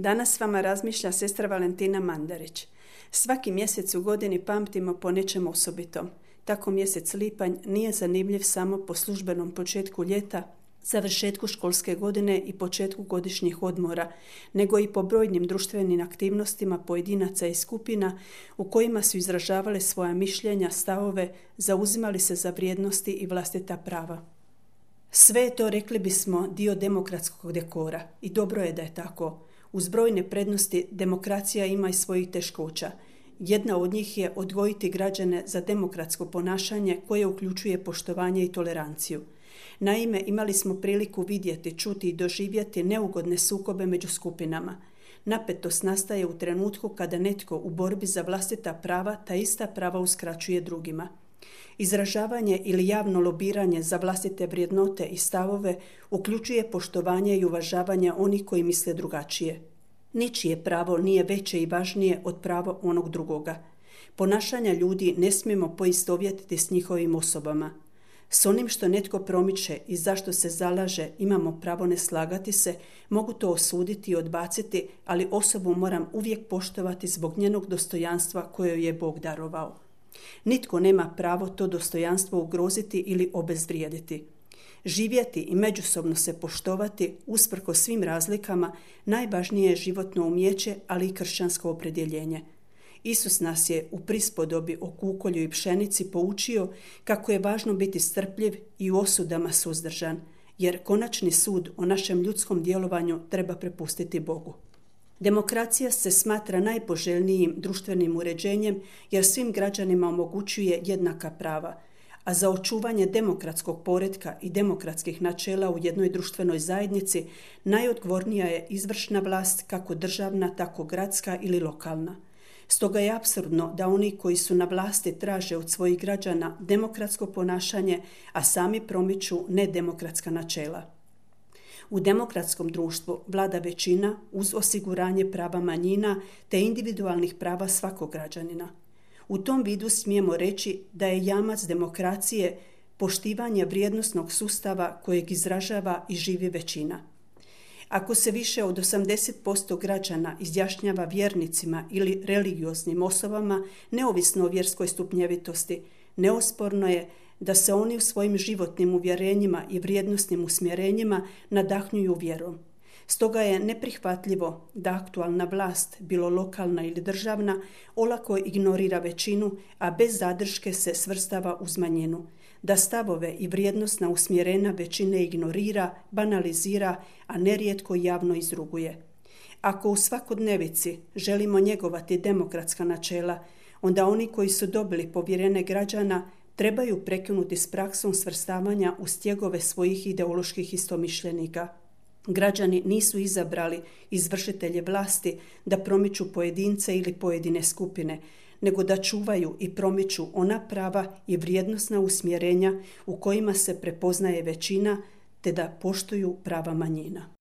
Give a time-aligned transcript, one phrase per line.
[0.00, 2.66] Danas vama razmišlja sestra Valentina Mandarić.
[3.10, 6.10] Svaki mjesec u godini pamtimo po nečem osobitom.
[6.44, 10.42] Tako mjesec lipanj nije zanimljiv samo po službenom početku ljeta,
[10.82, 14.12] završetku školske godine i početku godišnjih odmora,
[14.52, 18.18] nego i po brojnim društvenim aktivnostima pojedinaca i skupina
[18.56, 24.24] u kojima su izražavale svoja mišljenja, stavove, zauzimali se za vrijednosti i vlastita prava.
[25.10, 29.49] Sve je to, rekli bismo, dio demokratskog dekora i dobro je da je tako.
[29.72, 32.90] Uz brojne prednosti demokracija ima i svojih teškoća.
[33.38, 39.20] Jedna od njih je odgojiti građane za demokratsko ponašanje koje uključuje poštovanje i toleranciju.
[39.80, 44.80] Naime, imali smo priliku vidjeti, čuti i doživjeti neugodne sukobe među skupinama.
[45.24, 50.60] Napetost nastaje u trenutku kada netko u borbi za vlastita prava ta ista prava uskraćuje
[50.60, 51.08] drugima.
[51.80, 55.76] Izražavanje ili javno lobiranje za vlastite vrijednote i stavove
[56.10, 59.60] uključuje poštovanje i uvažavanje onih koji misle drugačije.
[60.12, 63.62] Ničije pravo nije veće i važnije od prava onog drugoga.
[64.16, 67.70] Ponašanja ljudi ne smijemo poistovjetiti s njihovim osobama.
[68.30, 72.74] S onim što netko promiče i zašto se zalaže imamo pravo ne slagati se,
[73.08, 78.92] mogu to osuditi i odbaciti, ali osobu moram uvijek poštovati zbog njenog dostojanstva koje je
[78.92, 79.89] Bog darovao.
[80.44, 84.24] Nitko nema pravo to dostojanstvo ugroziti ili obezvrijediti.
[84.84, 88.72] Živjeti i međusobno se poštovati usprko svim razlikama
[89.04, 92.44] najvažnije je životno umjeće, ali i kršćansko opredjeljenje.
[93.04, 96.68] Isus nas je u prispodobi o kukolju i pšenici poučio
[97.04, 100.20] kako je važno biti strpljiv i u osudama suzdržan,
[100.58, 104.54] jer konačni sud o našem ljudskom djelovanju treba prepustiti Bogu.
[105.20, 111.80] Demokracija se smatra najpoželjnijim društvenim uređenjem jer svim građanima omogućuje jednaka prava,
[112.24, 117.24] a za očuvanje demokratskog poretka i demokratskih načela u jednoj društvenoj zajednici
[117.64, 122.16] najodgovornija je izvršna vlast kako državna, tako gradska ili lokalna.
[122.68, 128.00] Stoga je apsurdno da oni koji su na vlasti traže od svojih građana demokratsko ponašanje,
[128.32, 130.99] a sami promiču nedemokratska načela.
[131.90, 138.68] U demokratskom društvu vlada većina uz osiguranje prava manjina te individualnih prava svakog građanina.
[139.28, 142.58] U tom vidu smijemo reći da je jamac demokracije
[142.96, 147.00] poštivanje vrijednosnog sustava kojeg izražava i živi većina.
[147.88, 155.82] Ako se više od 80% građana izjašnjava vjernicima ili religioznim osobama, neovisno o vjerskoj stupnjevitosti,
[156.16, 157.08] neosporno je
[157.40, 162.58] da se oni u svojim životnim uvjerenjima i vrijednosnim usmjerenjima nadahnjuju vjerom.
[163.06, 167.60] Stoga je neprihvatljivo da aktualna vlast, bilo lokalna ili državna,
[167.96, 172.26] olako ignorira većinu, a bez zadrške se svrstava uz manjinu,
[172.62, 179.02] da stavove i vrijednostna usmjerena većine ignorira, banalizira, a nerijetko javno izruguje.
[179.60, 183.44] Ako u svakodnevici želimo njegovati demokratska načela,
[183.82, 190.06] onda oni koji su dobili povjerene građana trebaju prekinuti s praksom svrstavanja u stjegove svojih
[190.06, 191.68] ideoloških istomišljenika.
[192.26, 193.80] Građani nisu izabrali
[194.10, 198.20] izvršitelje vlasti da promiču pojedince ili pojedine skupine,
[198.60, 202.72] nego da čuvaju i promiču ona prava i vrijednosna usmjerenja
[203.06, 205.02] u kojima se prepoznaje većina
[205.40, 207.39] te da poštuju prava manjina.